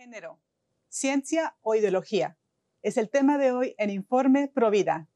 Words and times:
Género, 0.00 0.40
ciencia 0.88 1.58
o 1.60 1.74
ideología. 1.74 2.38
Es 2.80 2.96
el 2.96 3.10
tema 3.10 3.36
de 3.36 3.52
hoy 3.52 3.74
en 3.76 3.90
Informe 3.90 4.48
Provida. 4.48 5.09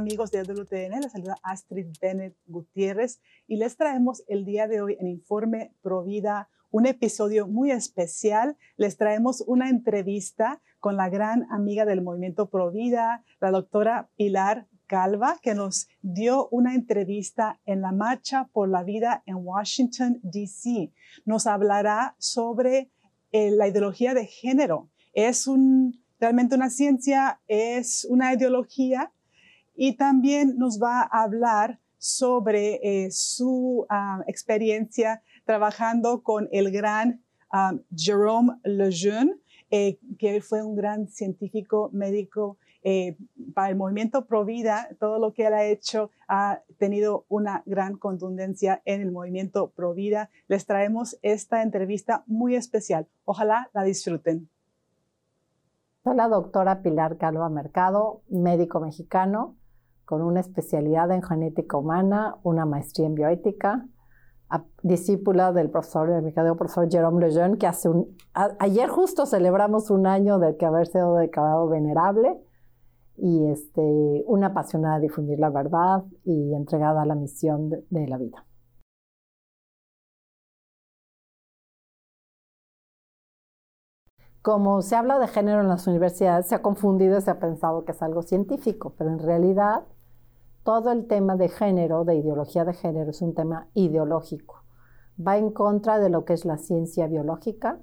Amigos 0.00 0.30
de 0.30 0.42
WTN, 0.44 0.98
les 1.02 1.12
saluda 1.12 1.36
Astrid 1.42 1.88
Bennett 2.00 2.34
Gutiérrez 2.46 3.20
y 3.46 3.56
les 3.56 3.76
traemos 3.76 4.24
el 4.28 4.46
día 4.46 4.66
de 4.66 4.80
hoy 4.80 4.96
en 4.98 5.06
Informe 5.06 5.74
Provida 5.82 6.48
un 6.70 6.86
episodio 6.86 7.46
muy 7.46 7.70
especial. 7.70 8.56
Les 8.78 8.96
traemos 8.96 9.44
una 9.46 9.68
entrevista 9.68 10.62
con 10.78 10.96
la 10.96 11.10
gran 11.10 11.46
amiga 11.50 11.84
del 11.84 12.00
movimiento 12.00 12.48
Provida, 12.48 13.26
la 13.42 13.50
doctora 13.50 14.08
Pilar 14.16 14.68
Calva, 14.86 15.36
que 15.42 15.54
nos 15.54 15.86
dio 16.00 16.48
una 16.48 16.74
entrevista 16.74 17.60
en 17.66 17.82
la 17.82 17.92
Marcha 17.92 18.48
por 18.54 18.70
la 18.70 18.82
Vida 18.82 19.22
en 19.26 19.36
Washington, 19.36 20.18
D.C. 20.22 20.94
Nos 21.26 21.46
hablará 21.46 22.16
sobre 22.18 22.90
eh, 23.32 23.50
la 23.50 23.68
ideología 23.68 24.14
de 24.14 24.24
género. 24.24 24.88
Es 25.12 25.46
un, 25.46 26.02
realmente 26.18 26.54
una 26.54 26.70
ciencia, 26.70 27.42
es 27.48 28.06
una 28.08 28.32
ideología 28.32 29.12
y 29.82 29.96
también 29.96 30.58
nos 30.58 30.78
va 30.78 31.00
a 31.00 31.22
hablar 31.22 31.80
sobre 31.96 32.80
eh, 32.82 33.10
su 33.10 33.86
ah, 33.88 34.22
experiencia 34.26 35.22
trabajando 35.46 36.22
con 36.22 36.50
el 36.52 36.70
gran 36.70 37.22
ah, 37.50 37.72
Jerome 37.96 38.58
Lejeune, 38.62 39.36
eh, 39.70 39.98
que 40.18 40.42
fue 40.42 40.62
un 40.62 40.76
gran 40.76 41.08
científico 41.08 41.88
médico 41.94 42.58
eh, 42.82 43.16
para 43.54 43.70
el 43.70 43.76
movimiento 43.76 44.26
Provida. 44.26 44.86
Todo 44.98 45.18
lo 45.18 45.32
que 45.32 45.46
él 45.46 45.54
ha 45.54 45.64
hecho 45.64 46.10
ha 46.28 46.60
tenido 46.76 47.24
una 47.30 47.62
gran 47.64 47.96
contundencia 47.96 48.82
en 48.84 49.00
el 49.00 49.10
movimiento 49.10 49.70
Provida. 49.70 50.28
Les 50.46 50.66
traemos 50.66 51.18
esta 51.22 51.62
entrevista 51.62 52.22
muy 52.26 52.54
especial. 52.54 53.08
Ojalá 53.24 53.70
la 53.72 53.82
disfruten. 53.84 54.50
Soy 56.04 56.16
la 56.16 56.28
doctora 56.28 56.82
Pilar 56.82 57.16
Calva 57.16 57.48
Mercado, 57.48 58.20
médico 58.28 58.80
mexicano 58.80 59.56
con 60.10 60.22
una 60.22 60.40
especialidad 60.40 61.08
en 61.12 61.22
genética 61.22 61.76
humana, 61.76 62.36
una 62.42 62.66
maestría 62.66 63.06
en 63.06 63.14
bioética, 63.14 63.86
discípula 64.82 65.52
del 65.52 65.70
profesor, 65.70 66.10
del 66.10 66.56
profesor 66.56 66.90
Jerome 66.90 67.24
Lejeune, 67.24 67.58
que 67.58 67.68
hace 67.68 67.88
un, 67.88 68.16
ayer 68.58 68.88
justo 68.88 69.24
celebramos 69.24 69.88
un 69.88 70.08
año 70.08 70.40
de 70.40 70.56
que 70.56 70.66
haber 70.66 70.88
sido 70.88 71.14
declarado 71.14 71.68
venerable 71.68 72.42
y 73.18 73.46
este, 73.52 74.24
una 74.26 74.48
apasionada 74.48 74.96
de 74.96 75.02
difundir 75.02 75.38
la 75.38 75.50
verdad 75.50 76.02
y 76.24 76.54
entregada 76.56 77.02
a 77.02 77.06
la 77.06 77.14
misión 77.14 77.70
de 77.70 78.08
la 78.08 78.18
vida. 78.18 78.44
Como 84.42 84.82
se 84.82 84.96
habla 84.96 85.20
de 85.20 85.28
género 85.28 85.60
en 85.60 85.68
las 85.68 85.86
universidades, 85.86 86.48
se 86.48 86.56
ha 86.56 86.62
confundido 86.62 87.18
y 87.18 87.20
se 87.20 87.30
ha 87.30 87.38
pensado 87.38 87.84
que 87.84 87.92
es 87.92 88.02
algo 88.02 88.22
científico, 88.22 88.94
pero 88.98 89.10
en 89.10 89.18
realidad 89.18 89.84
todo 90.62 90.92
el 90.92 91.06
tema 91.06 91.36
de 91.36 91.48
género, 91.48 92.04
de 92.04 92.16
ideología 92.16 92.64
de 92.64 92.74
género, 92.74 93.10
es 93.10 93.22
un 93.22 93.34
tema 93.34 93.68
ideológico. 93.74 94.62
Va 95.26 95.36
en 95.38 95.50
contra 95.50 95.98
de 95.98 96.10
lo 96.10 96.24
que 96.24 96.34
es 96.34 96.44
la 96.44 96.58
ciencia 96.58 97.06
biológica, 97.06 97.80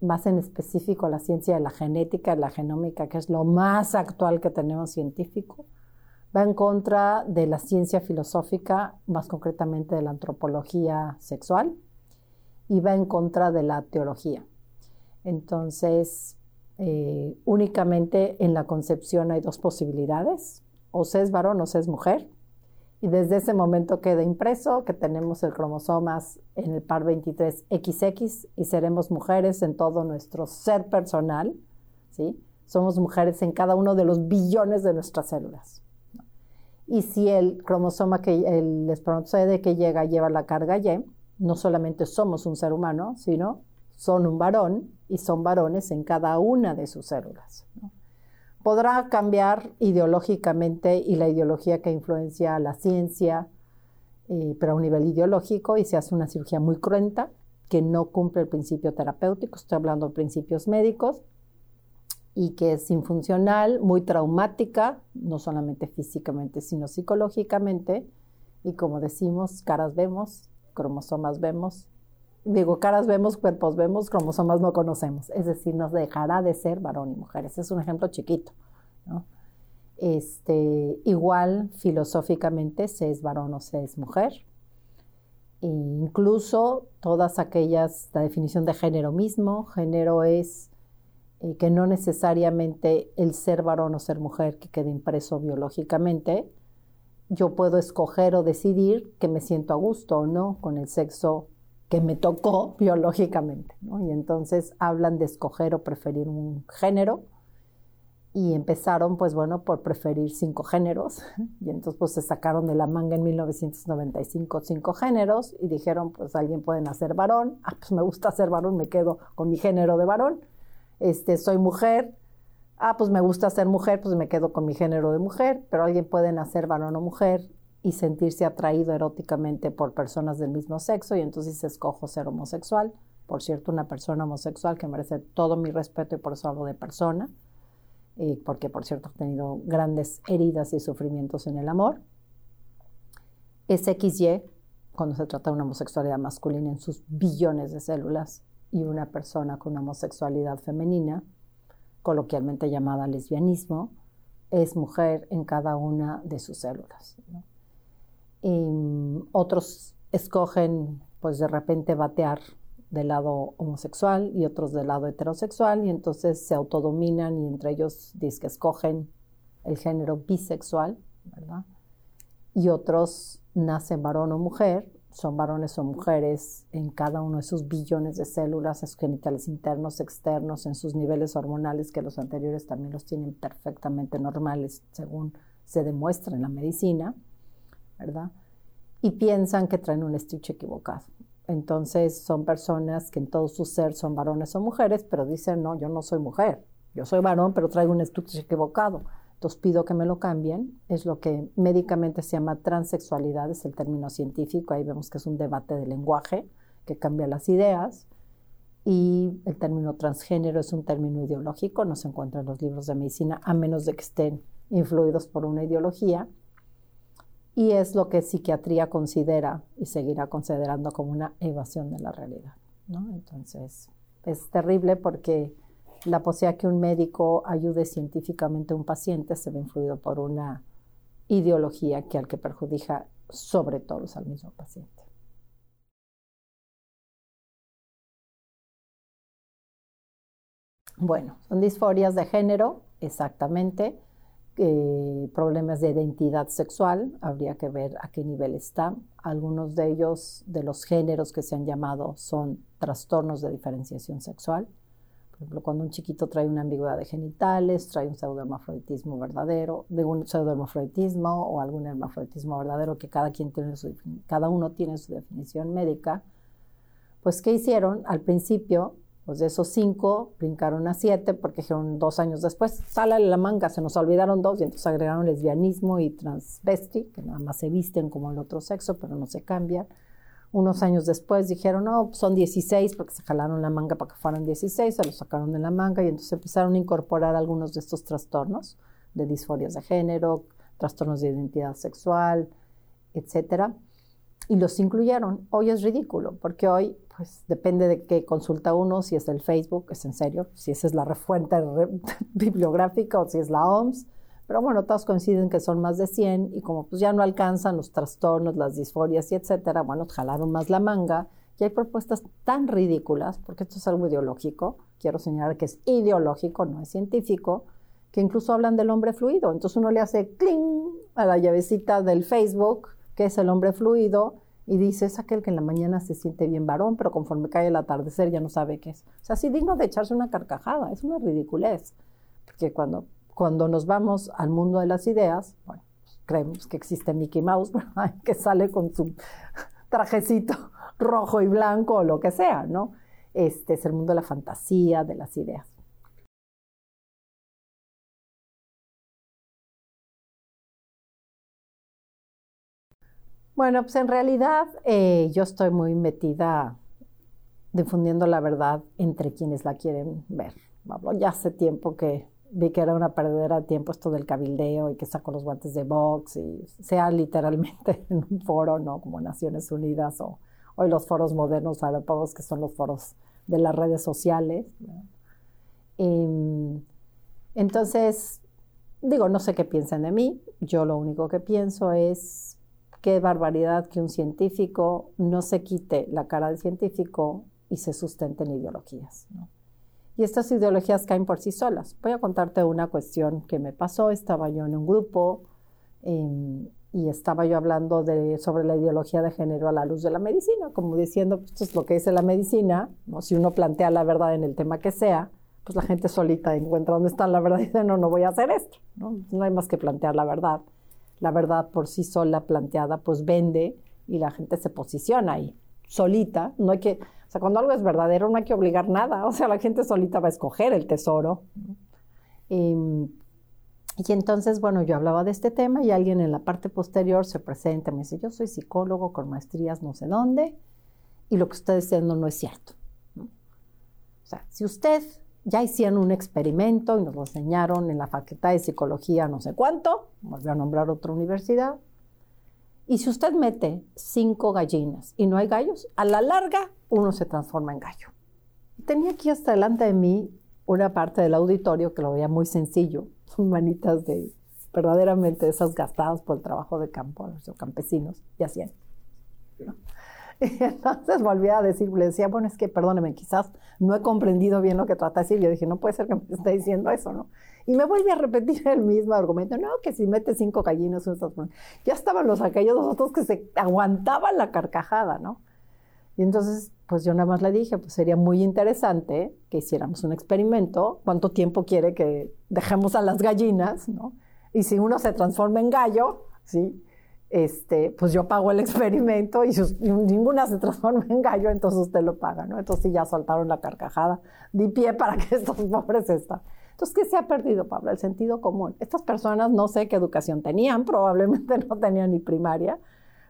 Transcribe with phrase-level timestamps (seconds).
[0.00, 4.40] más en específico la ciencia de la genética, la genómica, que es lo más actual
[4.40, 5.66] que tenemos científico.
[6.34, 11.74] Va en contra de la ciencia filosófica, más concretamente de la antropología sexual,
[12.68, 14.44] y va en contra de la teología.
[15.24, 16.38] Entonces,
[16.78, 21.88] eh, únicamente en la concepción hay dos posibilidades o se es varón o se es
[21.88, 22.28] mujer.
[23.02, 28.64] Y desde ese momento queda impreso que tenemos el cromosomas en el par 23XX y
[28.64, 31.54] seremos mujeres en todo nuestro ser personal.
[32.10, 32.38] ¿sí?
[32.66, 35.82] Somos mujeres en cada uno de los billones de nuestras células.
[36.86, 41.04] Y si el cromosoma, que el espermatozoide que llega lleva la carga Y,
[41.38, 43.62] no solamente somos un ser humano, sino
[43.96, 47.66] son un varón y son varones en cada una de sus células.
[48.62, 53.48] Podrá cambiar ideológicamente y la ideología que influencia a la ciencia,
[54.28, 57.30] eh, pero a un nivel ideológico y se hace una cirugía muy cruenta
[57.68, 61.22] que no cumple el principio terapéutico, estoy hablando de principios médicos,
[62.34, 68.06] y que es infuncional, muy traumática, no solamente físicamente, sino psicológicamente,
[68.62, 71.86] y como decimos, caras vemos, cromosomas vemos,
[72.44, 75.30] digo, caras vemos, cuerpos vemos, cromosomas no conocemos.
[75.30, 77.44] Es decir, nos dejará de ser varón y mujer.
[77.44, 78.52] Ese es un ejemplo chiquito.
[79.98, 84.32] Este, igual, filosóficamente, se es varón o se es mujer.
[85.60, 90.70] E incluso todas aquellas, la definición de género mismo, género es
[91.40, 96.50] eh, que no necesariamente el ser varón o ser mujer que quede impreso biológicamente,
[97.28, 101.49] yo puedo escoger o decidir que me siento a gusto o no con el sexo
[101.90, 103.74] que me tocó biológicamente.
[103.82, 107.24] Y entonces hablan de escoger o preferir un género
[108.32, 111.22] y empezaron, pues bueno, por preferir cinco géneros.
[111.60, 116.34] Y entonces pues se sacaron de la manga en 1995 cinco géneros y dijeron, pues
[116.34, 117.58] alguien puede nacer varón.
[117.64, 120.40] Ah, pues me gusta ser varón, me quedo con mi género de varón.
[121.00, 122.14] Este, soy mujer.
[122.78, 125.66] Ah, pues me gusta ser mujer, pues me quedo con mi género de mujer.
[125.70, 127.50] Pero alguien puede nacer varón o mujer
[127.82, 132.92] y sentirse atraído eróticamente por personas del mismo sexo y entonces escojo ser homosexual.
[133.26, 136.74] Por cierto, una persona homosexual que merece todo mi respeto y por eso hablo de
[136.74, 137.28] persona,
[138.16, 142.02] y porque por cierto he tenido grandes heridas y sufrimientos en el amor.
[143.68, 144.42] Es XY
[144.92, 148.42] cuando se trata de una homosexualidad masculina en sus billones de células
[148.72, 151.22] y una persona con una homosexualidad femenina,
[152.02, 153.92] coloquialmente llamada lesbianismo,
[154.50, 157.16] es mujer en cada una de sus células.
[159.32, 162.40] Otros escogen, pues de repente, batear
[162.90, 168.12] del lado homosexual y otros del lado heterosexual, y entonces se autodominan y entre ellos
[168.14, 169.10] dicen que escogen
[169.64, 171.64] el género bisexual, ¿verdad?
[172.54, 177.68] Y otros nacen varón o mujer, son varones o mujeres en cada uno de sus
[177.68, 182.92] billones de células, sus genitales internos, externos, en sus niveles hormonales, que los anteriores también
[182.92, 185.34] los tienen perfectamente normales, según
[185.64, 187.14] se demuestra en la medicina,
[188.00, 188.30] ¿verdad?
[189.02, 191.02] Y piensan que traen un estuche equivocado.
[191.46, 195.78] Entonces son personas que en todo su ser son varones o mujeres, pero dicen, no,
[195.78, 196.64] yo no soy mujer,
[196.94, 199.04] yo soy varón, pero traigo un estuche equivocado.
[199.34, 200.78] Entonces pido que me lo cambien.
[200.88, 204.74] Es lo que médicamente se llama transexualidad, es el término científico.
[204.74, 206.46] Ahí vemos que es un debate de lenguaje
[206.84, 208.06] que cambia las ideas.
[208.84, 212.94] Y el término transgénero es un término ideológico, no se encuentra en los libros de
[212.94, 216.28] medicina, a menos de que estén influidos por una ideología.
[217.54, 222.54] Y es lo que psiquiatría considera y seguirá considerando como una evasión de la realidad.
[222.86, 223.10] ¿no?
[223.10, 223.90] Entonces,
[224.24, 225.54] es terrible porque
[226.04, 230.64] la posibilidad que un médico ayude científicamente a un paciente se ve influido por una
[231.28, 235.04] ideología que al que perjudica sobre todo al mismo paciente.
[240.96, 243.98] Bueno, son disforias de género, exactamente.
[244.62, 248.94] Eh, problemas de identidad sexual, habría que ver a qué nivel está.
[249.22, 254.68] Algunos de ellos, de los géneros que se han llamado, son trastornos de diferenciación sexual
[255.40, 260.04] por ejemplo, cuando un chiquito trae una ambigüedad de genitales, trae un pseudohermafroditismo verdadero, de
[260.04, 263.96] un pseudohermafroditismo o algún hermafroditismo verdadero que cada, quien tiene su,
[264.26, 266.22] cada uno tiene su definición médica,
[267.22, 268.02] pues ¿qué hicieron?
[268.04, 268.96] Al principio,
[269.30, 273.68] pues de esos cinco, brincaron a siete porque dijeron dos años después, sale la manga,
[273.68, 278.10] se nos olvidaron dos y entonces agregaron lesbianismo y transvesti, que nada más se visten
[278.10, 279.86] como el otro sexo, pero no se cambian
[280.50, 284.44] unos años después dijeron, no, son 16 porque se jalaron la manga para que fueran
[284.44, 288.02] 16, se los sacaron de la manga y entonces empezaron a incorporar algunos de estos
[288.02, 288.78] trastornos
[289.14, 292.48] de disforias de género, trastornos de identidad sexual,
[293.14, 293.76] etcétera,
[294.48, 295.46] y los incluyeron.
[295.50, 299.88] Hoy es ridículo porque hoy, pues depende de qué consulta uno, si es el Facebook,
[299.90, 301.56] es en serio, si esa es la fuente
[302.32, 304.06] bibliográfica o si es la OMS
[304.46, 307.76] pero bueno, todos coinciden que son más de 100 y como pues ya no alcanzan
[307.76, 311.28] los trastornos, las disforias y etcétera, bueno, jalaron más la manga
[311.58, 316.64] y hay propuestas tan ridículas, porque esto es algo ideológico, quiero señalar que es ideológico,
[316.64, 317.66] no es científico,
[318.10, 319.52] que incluso hablan del hombre fluido.
[319.52, 324.39] Entonces uno le hace cling a la llavecita del Facebook, que es el hombre fluido,
[324.66, 327.68] y dice, es aquel que en la mañana se siente bien varón, pero conforme cae
[327.68, 329.04] el atardecer ya no sabe qué es.
[329.22, 331.94] O sea, sí digno de echarse una carcajada, es una ridiculez.
[332.46, 333.06] Porque cuando
[333.40, 335.82] cuando nos vamos al mundo de las ideas, bueno,
[336.26, 337.72] creemos que existe Mickey Mouse,
[338.22, 339.14] que sale con su
[339.88, 340.52] trajecito
[340.98, 342.92] rojo y blanco o lo que sea, ¿no?
[343.32, 345.69] Este es el mundo de la fantasía, de las ideas.
[353.60, 356.78] Bueno, pues en realidad eh, yo estoy muy metida
[357.74, 360.54] difundiendo la verdad entre quienes la quieren ver.
[361.18, 364.96] Ya hace tiempo que vi que era una perdedera de tiempo esto del cabildeo y
[364.96, 369.02] que sacó los guantes de box y sea literalmente en un foro, ¿no?
[369.02, 370.38] Como Naciones Unidas o
[370.76, 373.14] hoy los foros modernos europeos que son los foros
[373.46, 374.64] de las redes sociales.
[375.98, 376.80] Em,
[377.54, 378.40] entonces,
[379.02, 382.56] digo, no sé qué piensan de mí, yo lo único que pienso es
[383.00, 388.44] qué barbaridad que un científico no se quite la cara de científico y se sustente
[388.44, 389.26] en ideologías.
[390.16, 391.96] y estas ideologías caen por sí solas.
[392.02, 394.10] Voy a contarte una cuestión que me pasó.
[394.10, 395.44] Estaba yo en un grupo
[396.02, 400.10] em, y estaba yo hablando de, sobre la ideología de género a la luz de
[400.10, 402.90] la medicina, como diciendo, pues, esto es lo que dice la medicina,
[403.20, 405.30] si uno plantea la verdad en el tema que sea,
[405.64, 408.28] pues la gente solita encuentra dónde está la verdad y dice, no, no voy a
[408.30, 408.78] hacer esto.
[408.96, 410.60] no hay más que plantear la verdad.
[411.20, 416.54] La verdad por sí sola planteada, pues vende y la gente se posiciona ahí, solita.
[416.58, 419.32] No hay que, o sea, cuando algo es verdadero no hay que obligar nada, o
[419.32, 421.42] sea, la gente solita va a escoger el tesoro.
[422.48, 423.06] Y,
[424.08, 427.90] entonces, bueno, yo hablaba de este tema y alguien en la parte posterior se presenta
[427.90, 430.56] y me dice, yo soy psicólogo con maestrías no sé dónde
[431.28, 432.72] y lo que usted está diciendo no es cierto.
[433.16, 435.02] O sea, si usted
[435.44, 439.54] ya hicieron un experimento y nos lo enseñaron en la Facultad de Psicología no sé
[439.54, 441.76] cuánto, volvió a nombrar otra universidad,
[442.86, 447.24] y si usted mete cinco gallinas y no hay gallos, a la larga uno se
[447.24, 448.08] transforma en gallo.
[448.84, 450.30] Tenía aquí hasta delante de mí
[450.66, 454.32] una parte del auditorio que lo veía muy sencillo, son manitas de
[454.72, 458.72] verdaderamente esas gastadas por el trabajo de campo, los campesinos, y hacían.
[460.40, 464.60] Y entonces volví a decir, le decía, bueno, es que perdóneme, quizás no he comprendido
[464.60, 465.40] bien lo que trata de decir.
[465.40, 467.28] Yo dije, no puede ser que me esté diciendo eso, ¿no?
[467.66, 471.08] Y me vuelve a repetir el mismo argumento, no, que si metes cinco gallinas,
[471.84, 475.40] ya estaban los aquellos otros que se aguantaban la carcajada, ¿no?
[476.16, 480.12] Y entonces, pues yo nada más le dije, pues sería muy interesante que hiciéramos un
[480.12, 484.14] experimento, cuánto tiempo quiere que dejemos a las gallinas, ¿no?
[484.52, 486.82] Y si uno se transforma en gallo, ¿sí?
[487.30, 492.18] Este, pues yo pago el experimento y, ninguna se transforma en gallo, entonces usted lo
[492.18, 492.58] paga, ¿no?
[492.58, 494.20] Entonces ya soltaron la carcajada,
[494.52, 496.42] di pie para que estos pobres están.
[496.72, 497.90] Entonces, ¿qué se ha perdido, Pablo?
[497.90, 498.74] El sentido común.
[498.80, 502.78] Estas personas no sé qué educación tenían, probablemente no tenían ni primaria,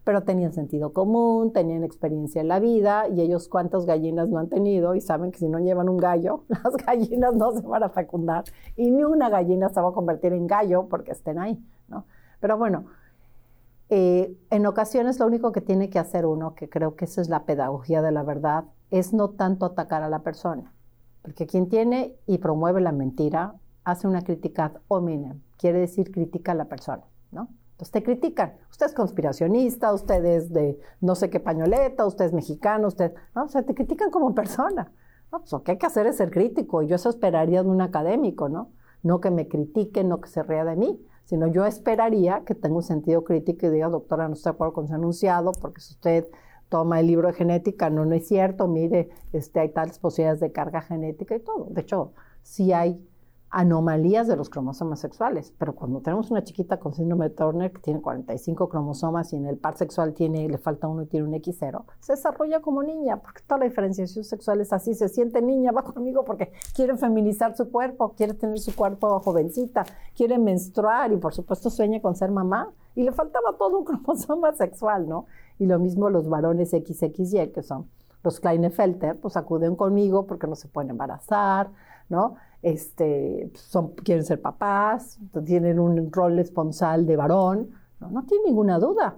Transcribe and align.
pero 0.05 0.23
tenían 0.23 0.55
sentido 0.55 0.95
común, 0.95 1.53
tenían 1.53 1.85
experiencia 1.85 2.41
en 2.41 2.49
la 2.49 2.59
vida 2.59 3.07
y 3.09 3.21
ellos 3.21 3.49
cuántas 3.49 3.85
gallinas 3.85 4.31
no 4.31 4.39
han 4.39 4.49
tenido 4.49 4.95
y 4.95 5.03
saben 5.03 5.31
que 5.31 5.39
si 5.39 5.49
no 5.49 5.59
llevan 5.59 5.91
un 5.91 5.99
gallo, 5.99 6.45
las 6.49 6.75
gallinas 6.87 7.35
no 7.35 7.53
se 7.53 7.67
van 7.67 7.83
a 7.83 7.91
fecundar 7.91 8.45
y 8.77 8.91
ni 8.91 9.05
una 9.05 9.29
gallina 9.29 9.69
se 9.69 9.81
va 9.81 9.91
a 9.91 9.93
convertir 9.93 10.33
en 10.33 10.47
gallo 10.47 10.87
porque 10.89 11.13
estén 11.13 11.39
ahí, 11.39 11.63
¿no? 11.89 12.07
Pero 12.41 12.57
bueno, 12.57 12.87
eh, 13.91 14.37
en 14.51 14.67
ocasiones 14.67 15.19
lo 15.19 15.27
único 15.27 15.53
que 15.53 15.61
tiene 15.61 15.91
que 15.91 15.99
hacer 15.99 16.25
uno, 16.25 16.55
que 16.55 16.69
creo 16.69 16.95
que 16.95 17.07
esa 17.07 17.21
es 17.21 17.29
la 17.29 17.45
pedagogía 17.45 18.03
de 18.03 18.13
la 18.13 18.23
verdad, 18.23 18.65
es 18.91 19.13
no 19.13 19.31
tanto 19.31 19.67
atacar 19.67 20.03
a 20.03 20.09
la 20.09 20.21
persona, 20.21 20.73
porque 21.23 21.47
quien 21.47 21.69
tiene 21.69 22.17
y 22.27 22.39
promueve 22.39 22.81
la 22.81 22.93
mentira 22.93 23.55
hace 23.85 24.07
una 24.07 24.23
crítica 24.23 24.73
hominem, 24.89 25.41
quiere 25.59 25.81
decir 25.81 26.13
critica 26.13 26.53
a 26.53 26.55
la 26.55 26.67
persona, 26.67 27.03
¿no? 27.33 27.49
Entonces 27.73 27.93
te 27.93 28.03
critican. 28.03 28.53
Usted 28.71 28.87
es 28.87 28.95
conspiracionista, 28.95 29.95
usted 29.95 30.23
es 30.27 30.53
de 30.53 30.79
no 31.01 31.15
sé 31.15 31.31
qué 31.31 31.41
pañoleta, 31.41 32.05
usted 32.05 32.27
es 32.27 32.35
mexicano, 32.35 32.89
usted. 32.89 33.15
¿no? 33.35 33.45
O 33.45 33.49
sea, 33.49 33.63
te 33.63 33.75
critican 33.75 34.11
como 34.11 34.35
persona. 34.35 34.93
No, 35.33 35.39
pues 35.39 35.51
lo 35.51 35.63
que 35.63 35.73
hay 35.73 35.79
que 35.79 35.87
hacer 35.87 36.07
es 36.07 36.19
ser 36.19 36.31
crítico. 36.31 36.83
Y 36.83 36.89
yo 36.89 36.97
eso 36.97 37.09
esperaría 37.09 37.63
de 37.63 37.71
un 37.71 37.81
académico, 37.81 38.51
¿no? 38.51 38.73
No 39.03 39.23
que 39.23 39.31
me 39.31 39.49
critique, 39.49 40.05
no 40.05 40.21
que 40.21 40.29
se 40.29 40.43
ría 40.43 40.67
de 40.67 40.77
mí, 40.77 41.01
sino 41.25 41.47
yo 41.47 41.65
esperaría 41.67 42.43
que 42.45 42.55
tenga 42.55 42.77
un 42.77 42.83
sentido 42.83 43.25
crítico 43.25 43.67
y 43.67 43.71
diga, 43.71 43.89
doctora, 43.89 44.29
no 44.29 44.35
estoy 44.35 44.53
de 44.53 44.55
acuerdo 44.55 44.73
con 44.73 44.89
su 44.89 44.95
enunciado, 44.95 45.53
porque 45.53 45.81
si 45.81 45.95
usted 45.95 46.27
toma 46.69 47.01
el 47.01 47.07
libro 47.07 47.29
de 47.29 47.35
genética, 47.35 47.91
no, 47.91 48.05
no 48.05 48.15
es 48.15 48.27
cierto, 48.27 48.69
mire, 48.69 49.11
este, 49.33 49.61
hay 49.61 49.71
tales 49.71 49.99
posibilidades 49.99 50.41
de 50.41 50.53
carga 50.53 50.81
genética 50.81 51.35
y 51.35 51.41
todo. 51.41 51.67
De 51.71 51.83
hecho, 51.83 52.13
sí 52.43 52.73
hay 52.73 53.01
anomalías 53.51 54.29
de 54.29 54.37
los 54.37 54.49
cromosomas 54.49 55.01
sexuales, 55.01 55.53
pero 55.59 55.75
cuando 55.75 56.01
tenemos 56.01 56.31
una 56.31 56.45
chiquita 56.45 56.79
con 56.79 56.95
síndrome 56.95 57.29
de 57.29 57.35
Turner 57.35 57.73
que 57.73 57.81
tiene 57.81 58.01
45 58.01 58.69
cromosomas 58.69 59.33
y 59.33 59.37
en 59.37 59.47
el 59.47 59.59
par 59.59 59.77
sexual 59.77 60.15
tiene, 60.15 60.49
le 60.49 60.59
falta 60.59 60.87
uno 60.87 61.03
y 61.03 61.07
tiene 61.07 61.27
un 61.27 61.35
X0, 61.35 61.85
se 61.99 62.13
desarrolla 62.13 62.61
como 62.61 62.85
niña, 62.85 63.17
porque 63.17 63.43
toda 63.45 63.59
la 63.59 63.65
diferenciación 63.65 64.25
sexual 64.25 64.61
es 64.61 64.73
así, 64.73 64.95
se 64.95 65.09
siente 65.09 65.43
niña, 65.43 65.73
va 65.73 65.83
conmigo 65.83 66.25
porque 66.25 66.53
quiere 66.75 66.97
feminizar 66.97 67.57
su 67.57 67.71
cuerpo, 67.73 68.15
quiere 68.17 68.35
tener 68.35 68.61
su 68.61 68.75
cuerpo 68.75 69.19
jovencita, 69.19 69.85
quiere 70.15 70.39
menstruar 70.39 71.13
y 71.13 71.17
por 71.17 71.35
supuesto 71.35 71.71
sueña 71.71 72.01
con 72.01 72.15
ser 72.15 72.31
mamá 72.31 72.73
y 72.95 73.03
le 73.03 73.11
faltaba 73.11 73.57
todo 73.59 73.79
un 73.79 73.85
cromosoma 73.87 74.53
sexual, 74.53 75.09
¿no? 75.09 75.27
Y 75.59 75.67
lo 75.67 75.81
mismo 75.81 76.09
los 76.09 76.29
varones 76.29 76.71
XXY, 76.71 77.51
que 77.53 77.63
son 77.63 77.89
los 78.23 78.39
Klinefelter, 78.39 79.19
pues 79.19 79.37
acuden 79.37 79.75
conmigo 79.75 80.27
porque 80.27 80.47
no 80.47 80.55
se 80.55 80.69
pueden 80.69 80.91
embarazar, 80.91 81.71
¿no? 82.09 82.37
Este, 82.63 83.51
son, 83.55 83.93
quieren 83.95 84.25
ser 84.25 84.41
papás, 84.41 85.19
tienen 85.45 85.79
un 85.79 86.13
rol 86.13 86.37
responsable 86.37 87.07
de 87.07 87.17
varón, 87.17 87.71
no, 88.01 88.11
no 88.11 88.25
tiene 88.25 88.45
ninguna 88.47 88.79
duda. 88.79 89.17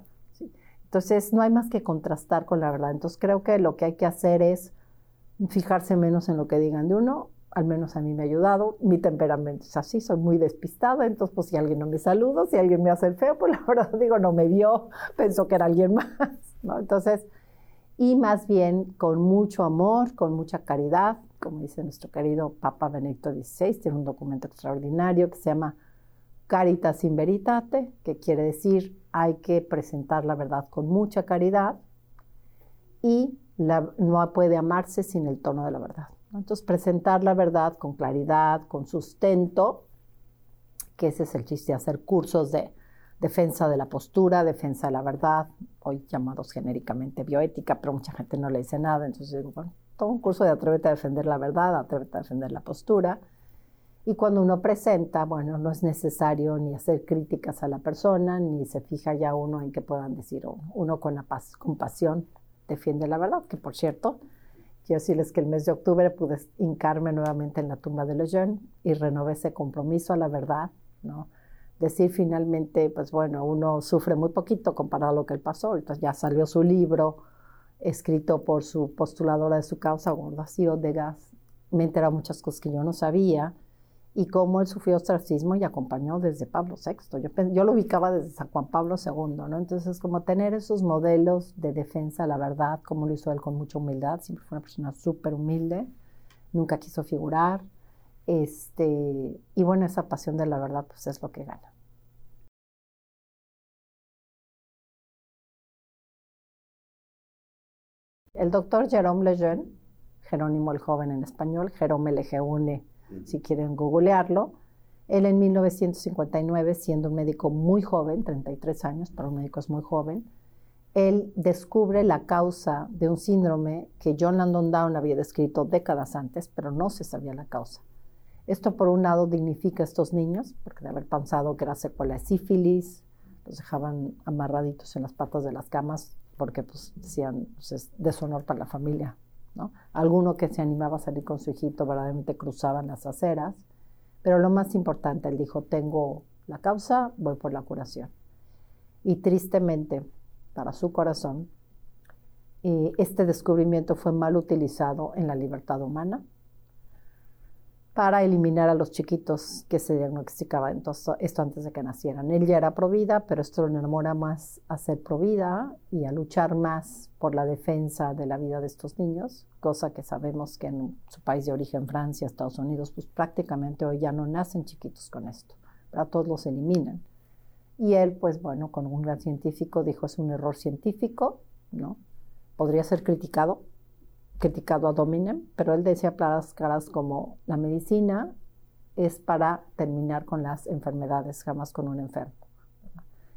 Entonces, 0.85 1.33
no 1.33 1.41
hay 1.41 1.51
más 1.51 1.71
que 1.71 1.83
contrastar 1.83 2.45
con 2.45 2.61
la 2.61 2.71
verdad. 2.71 2.91
Entonces, 2.91 3.19
creo 3.19 3.43
que 3.43 3.59
lo 3.59 3.77
que 3.77 3.87
hay 3.87 3.95
que 3.95 4.05
hacer 4.05 4.43
es 4.43 4.73
fijarse 5.49 5.97
menos 5.97 6.29
en 6.29 6.37
lo 6.37 6.47
que 6.47 6.59
digan 6.59 6.89
de 6.89 6.95
uno, 6.95 7.31
al 7.51 7.65
menos 7.65 7.97
a 7.97 8.01
mí 8.01 8.15
me 8.15 8.23
ha 8.23 8.27
ayudado. 8.27 8.77
Mi 8.81 8.99
temperamento 8.99 9.65
es 9.65 9.77
así, 9.77 10.01
soy 10.01 10.17
muy 10.17 10.39
despistada, 10.39 11.07
entonces 11.07 11.35
pues 11.35 11.49
si 11.49 11.57
alguien 11.57 11.79
no 11.79 11.87
me 11.87 11.99
saluda, 11.99 12.47
si 12.47 12.57
alguien 12.57 12.83
me 12.83 12.91
hace 12.91 13.07
el 13.07 13.17
feo, 13.17 13.39
pues 13.39 13.53
la 13.59 13.63
verdad 13.67 13.91
digo, 13.99 14.19
no 14.19 14.33
me 14.33 14.49
vio, 14.49 14.89
pensó 15.17 15.49
que 15.49 15.55
era 15.57 15.67
alguien 15.67 15.95
más. 15.95 16.09
Entonces, 16.63 17.27
y 17.99 18.17
más 18.17 18.47
bien 18.47 18.85
con 18.95 19.21
mucho 19.21 19.65
amor, 19.65 20.15
con 20.15 20.33
mucha 20.35 20.61
caridad, 20.61 21.19
como 21.43 21.61
dice 21.61 21.83
nuestro 21.83 22.11
querido 22.11 22.55
Papa 22.55 22.89
Benedicto 22.89 23.33
XVI, 23.33 23.75
tiene 23.81 23.99
un 23.99 24.05
documento 24.05 24.47
extraordinario 24.47 25.29
que 25.29 25.37
se 25.37 25.51
llama 25.51 25.75
Caritas 26.47 27.03
in 27.03 27.17
Veritate, 27.17 27.93
que 28.05 28.19
quiere 28.19 28.45
decir 28.45 29.03
hay 29.11 29.35
que 29.37 29.61
presentar 29.61 30.25
la 30.25 30.37
verdad 30.37 30.69
con 30.71 30.87
mucha 30.87 31.25
caridad 31.25 31.81
y 33.03 33.39
no 33.57 34.33
puede 34.33 34.57
amarse 34.57 35.03
sin 35.03 35.27
el 35.27 35.41
tono 35.41 35.65
de 35.65 35.73
la 35.73 35.79
verdad. 35.79 36.09
Entonces, 36.33 36.65
presentar 36.65 37.23
la 37.25 37.35
verdad 37.35 37.77
con 37.77 37.95
claridad, 37.95 38.63
con 38.69 38.87
sustento, 38.87 39.89
que 40.97 41.09
ese 41.09 41.25
es 41.25 41.35
el 41.35 41.45
chiste, 41.45 41.75
hacer 41.75 42.05
cursos 42.05 42.53
de 42.53 42.73
defensa 43.21 43.69
de 43.69 43.77
la 43.77 43.87
postura, 43.87 44.45
defensa 44.45 44.87
de 44.87 44.93
la 44.93 45.03
verdad, 45.03 45.49
hoy 45.81 46.07
llamados 46.09 46.53
genéricamente 46.53 47.25
bioética, 47.25 47.81
pero 47.81 47.93
mucha 47.93 48.13
gente 48.13 48.39
no 48.39 48.49
le 48.49 48.61
dice 48.61 48.79
nada, 48.79 49.05
entonces 49.05 49.37
digo, 49.37 49.53
bueno, 49.53 49.73
todo 49.97 50.09
un 50.09 50.21
curso 50.21 50.45
de 50.45 50.51
atrévete 50.51 50.89
a 50.89 50.93
defender 50.93 51.27
la 51.27 51.39
verdad, 51.39 51.77
atrévete 51.77 52.19
a 52.19 52.21
defender 52.23 52.53
la 52.53 52.61
postura. 52.61 53.21
Y 54.05 54.17
cuando 54.17 54.43
uno 54.43 54.61
presenta, 54.61 55.25
bueno, 55.25 55.59
no 55.59 55.71
es 55.71 55.83
necesario 55.83 56.59
ni 56.59 56.75
hacer 56.75 57.05
críticas 57.05 57.63
a 57.63 57.69
la 57.69 57.79
persona, 57.79 58.41
ni 58.41 58.67
se 58.67 58.81
fija 58.81 59.15
ya 59.15 59.35
uno 59.35 59.61
en 59.61 59.71
qué 59.71 59.81
puedan 59.81 60.17
decir 60.17 60.45
uno 60.75 60.99
con 60.99 61.15
la 61.15 61.23
paz, 61.23 61.57
compasión 61.57 62.27
defiende 62.69 63.07
la 63.07 63.19
verdad, 63.19 63.45
que 63.45 63.57
por 63.57 63.77
cierto, 63.77 64.19
quiero 64.87 65.01
decirles 65.01 65.31
que 65.31 65.41
el 65.41 65.47
mes 65.47 65.67
de 65.67 65.73
octubre 65.73 66.11
pude 66.11 66.39
hincarme 66.59 67.13
nuevamente 67.13 67.61
en 67.61 67.69
la 67.69 67.77
tumba 67.77 68.05
de 68.05 68.15
Lejeune 68.15 68.61
y 68.83 68.95
renové 68.95 69.35
ese 69.35 69.53
compromiso 69.53 70.13
a 70.13 70.17
la 70.17 70.29
verdad, 70.29 70.71
¿no? 71.03 71.29
decir 71.83 72.13
finalmente, 72.13 72.91
pues 72.91 73.11
bueno, 73.11 73.45
uno 73.45 73.83
sufre 73.83 74.15
muy 74.15 74.31
poquito 74.31 74.75
comparado 74.75 75.13
a 75.13 75.15
lo 75.15 75.27
que 75.27 75.35
él 75.35 75.41
pasó. 75.41 75.77
Entonces 75.77 76.01
ya 76.01 76.15
salió 76.15 76.47
su 76.47 76.63
libro 76.63 77.25
escrito 77.83 78.45
por 78.45 78.63
su 78.63 78.95
postuladora 78.95 79.57
de 79.57 79.63
su 79.63 79.79
causa, 79.79 80.15
de 80.15 80.93
gas 80.93 81.33
Me 81.71 81.85
he 81.85 82.11
muchas 82.11 82.43
cosas 82.43 82.61
que 82.61 82.73
yo 82.73 82.83
no 82.85 82.93
sabía 82.93 83.55
y 84.15 84.27
cómo 84.27 84.61
él 84.61 84.67
sufrió 84.67 84.97
ostracismo 84.97 85.55
y 85.55 85.65
acompañó 85.65 86.19
desde 86.19 86.47
Pablo 86.47 86.77
VI. 86.77 87.21
Yo, 87.23 87.31
yo 87.51 87.65
lo 87.65 87.73
ubicaba 87.73 88.13
desde 88.13 88.31
San 88.31 88.49
Juan 88.49 88.67
Pablo 88.67 88.97
II, 88.97 89.37
¿no? 89.49 89.57
Entonces, 89.57 89.99
como 90.01 90.23
tener 90.23 90.53
esos 90.53 90.83
modelos 90.83 91.55
de 91.57 91.73
defensa, 91.73 92.27
la 92.27 92.37
verdad, 92.37 92.81
como 92.85 93.07
lo 93.07 93.15
hizo 93.15 93.33
él 93.33 93.41
con 93.41 93.57
mucha 93.57 93.79
humildad, 93.79 94.21
siempre 94.21 94.45
fue 94.45 94.59
una 94.59 94.63
persona 94.63 94.93
súper 94.93 95.33
humilde, 95.33 95.89
nunca 96.53 96.79
quiso 96.79 97.05
figurar, 97.05 97.63
este, 98.27 99.41
y 99.55 99.63
bueno, 99.63 99.87
esa 99.87 100.09
pasión 100.09 100.37
de 100.37 100.47
la 100.47 100.59
verdad, 100.59 100.85
pues 100.87 101.07
es 101.07 101.21
lo 101.23 101.31
que 101.33 101.45
gana. 101.45 101.72
El 108.43 108.51
doctor 108.51 108.91
Jerome 108.91 109.23
Lejeune, 109.23 109.67
Jerónimo 110.23 110.73
el 110.73 110.79
Joven 110.79 111.13
en 111.13 111.23
español, 111.23 111.71
Jerome 111.71 112.11
Lejeune, 112.11 112.85
si 113.25 113.41
quieren 113.41 113.77
googlearlo, 113.77 114.55
él 115.07 115.27
en 115.27 115.39
1959, 115.39 116.75
siendo 116.75 117.11
un 117.11 117.15
médico 117.15 117.51
muy 117.51 117.83
joven, 117.83 118.25
33 118.25 118.85
años, 118.85 119.13
para 119.13 119.29
un 119.29 119.37
médico 119.37 119.61
es 119.61 119.71
muy 119.71 119.81
joven, 119.83 120.29
él 120.95 121.33
descubre 121.37 122.03
la 122.03 122.27
causa 122.27 122.89
de 122.91 123.09
un 123.09 123.17
síndrome 123.17 123.89
que 124.01 124.17
John 124.19 124.39
Landon 124.39 124.73
Down 124.73 124.97
había 124.97 125.15
descrito 125.15 125.65
décadas 125.65 126.17
antes, 126.17 126.49
pero 126.49 126.73
no 126.73 126.91
se 126.91 127.05
sabía 127.05 127.35
la 127.35 127.45
causa. 127.45 127.81
Esto, 128.49 128.75
por 128.77 128.89
un 128.89 129.05
lado, 129.05 129.29
dignifica 129.29 129.85
a 129.85 129.87
estos 129.87 130.13
niños, 130.13 130.57
porque 130.65 130.83
de 130.83 130.89
haber 130.89 131.07
pensado 131.07 131.57
que 131.57 131.63
era 131.63 131.77
secuela 131.77 132.15
de 132.15 132.27
sífilis, 132.27 133.05
los 133.47 133.59
dejaban 133.59 134.17
amarraditos 134.25 134.97
en 134.97 135.03
las 135.03 135.13
patas 135.13 135.45
de 135.45 135.53
las 135.53 135.69
camas, 135.69 136.17
porque 136.37 136.63
pues 136.63 136.93
decían, 136.97 137.47
pues, 137.55 137.73
es 137.73 137.91
deshonor 137.99 138.45
para 138.45 138.61
la 138.61 138.67
familia, 138.67 139.17
¿no? 139.55 139.73
Alguno 139.93 140.37
que 140.37 140.49
se 140.49 140.63
animaba 140.63 140.97
a 140.97 141.01
salir 141.01 141.25
con 141.25 141.39
su 141.39 141.51
hijito 141.51 141.87
verdaderamente 141.87 142.37
cruzaban 142.37 142.87
las 142.87 143.07
aceras, 143.07 143.55
pero 144.23 144.39
lo 144.39 144.51
más 144.51 144.75
importante, 144.75 145.29
él 145.29 145.39
dijo, 145.39 145.63
tengo 145.63 146.25
la 146.47 146.59
causa, 146.59 147.13
voy 147.17 147.37
por 147.37 147.53
la 147.53 147.63
curación. 147.63 148.11
Y 149.05 149.17
tristemente, 149.17 150.03
para 150.55 150.73
su 150.73 150.93
corazón, 150.93 151.49
eh, 152.63 152.93
este 152.99 153.27
descubrimiento 153.27 153.97
fue 153.97 154.13
mal 154.13 154.37
utilizado 154.37 155.13
en 155.17 155.27
la 155.27 155.35
libertad 155.35 155.83
humana. 155.83 156.23
Para 157.95 158.23
eliminar 158.23 158.71
a 158.71 158.75
los 158.75 158.91
chiquitos 158.91 159.67
que 159.69 159.79
se 159.79 159.97
diagnosticaban 159.97 160.79
entonces, 160.79 161.15
esto 161.21 161.43
antes 161.43 161.65
de 161.65 161.73
que 161.73 161.83
nacieran. 161.83 162.31
Él 162.31 162.47
ya 162.47 162.57
era 162.57 162.75
provida, 162.75 163.27
pero 163.27 163.43
esto 163.43 163.63
lo 163.63 163.79
enamora 163.79 164.15
más 164.15 164.61
a 164.69 164.79
ser 164.79 165.03
provida 165.03 165.77
y 165.91 166.07
a 166.07 166.13
luchar 166.13 166.55
más 166.55 167.11
por 167.19 167.35
la 167.35 167.45
defensa 167.45 168.15
de 168.15 168.25
la 168.25 168.39
vida 168.39 168.61
de 168.61 168.67
estos 168.67 168.99
niños, 168.99 169.47
cosa 169.61 169.93
que 169.93 170.03
sabemos 170.03 170.57
que 170.57 170.69
en 170.69 170.99
su 171.09 171.21
país 171.21 171.45
de 171.45 171.53
origen, 171.53 171.87
Francia, 171.87 172.27
Estados 172.27 172.59
Unidos, 172.59 172.93
pues 172.93 173.07
prácticamente 173.07 173.85
hoy 173.85 173.99
ya 173.99 174.11
no 174.11 174.27
nacen 174.27 174.65
chiquitos 174.65 175.11
con 175.11 175.29
esto, 175.29 175.55
a 175.93 176.07
todos 176.07 176.27
los 176.27 176.47
eliminan. 176.47 177.03
Y 177.77 177.95
él, 177.95 178.17
pues 178.17 178.41
bueno, 178.41 178.71
con 178.71 178.87
un 178.87 179.03
gran 179.03 179.21
científico 179.21 179.85
dijo 179.85 180.07
es 180.07 180.19
un 180.19 180.31
error 180.31 180.57
científico, 180.57 181.43
¿no? 181.73 181.99
Podría 182.57 182.85
ser 182.85 183.03
criticado, 183.03 183.63
criticado 184.43 184.89
a 184.89 184.93
Dominem, 184.93 185.47
pero 185.55 185.73
él 185.73 185.85
decía 185.85 186.17
claras 186.17 186.53
caras 186.53 186.91
como 186.91 187.39
la 187.47 187.57
medicina 187.57 188.35
es 188.97 189.21
para 189.21 189.63
terminar 189.77 190.25
con 190.25 190.43
las 190.43 190.67
enfermedades, 190.67 191.45
jamás 191.45 191.73
con 191.73 191.87
un 191.87 192.01
enfermo. 192.01 192.33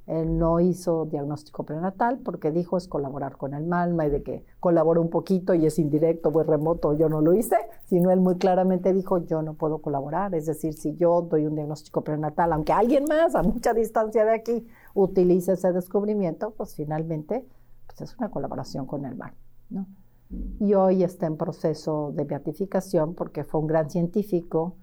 Él 0.08 0.40
no 0.40 0.60
hizo 0.60 1.06
diagnóstico 1.06 1.64
prenatal 1.64 2.20
porque 2.20 2.52
dijo 2.52 2.76
es 2.76 2.88
colaborar 2.88 3.38
con 3.38 3.54
el 3.54 3.68
MALMA 3.68 4.08
y 4.08 4.10
de 4.10 4.24
que 4.24 4.46
colabora 4.60 5.00
un 5.00 5.12
poquito 5.12 5.54
y 5.54 5.68
es 5.68 5.78
indirecto 5.78 6.30
o 6.30 6.42
es 6.42 6.48
remoto, 6.48 6.94
yo 6.94 7.08
no 7.08 7.22
lo 7.22 7.36
hice, 7.36 7.58
sino 7.86 8.10
él 8.10 8.20
muy 8.20 8.38
claramente 8.38 8.92
dijo 8.92 9.20
yo 9.20 9.44
no 9.44 9.54
puedo 9.54 9.84
colaborar. 9.84 10.34
Es 10.34 10.48
decir, 10.48 10.74
si 10.74 10.96
yo 10.96 11.22
doy 11.22 11.46
un 11.46 11.54
diagnóstico 11.54 12.04
prenatal, 12.04 12.52
aunque 12.52 12.74
alguien 12.74 13.06
más 13.06 13.36
a 13.36 13.44
mucha 13.44 13.76
distancia 13.76 14.26
de 14.26 14.34
aquí 14.34 14.68
utilice 14.96 15.54
ese 15.54 15.72
descubrimiento, 15.72 16.52
pues 16.52 16.76
finalmente 16.76 17.46
pues 17.86 18.02
es 18.02 18.18
una 18.18 18.30
colaboración 18.32 18.88
con 18.88 19.06
el 19.06 19.16
MALMA. 19.16 19.38
¿no? 19.70 19.86
Y 20.30 20.74
hoy 20.74 21.04
está 21.04 21.28
en 21.28 21.38
proceso 21.38 22.12
de 22.14 22.24
beatificación 22.24 23.14
porque 23.14 23.44
fue 23.44 23.62
un 23.62 23.68
gran 23.68 23.90
científico 23.90 24.78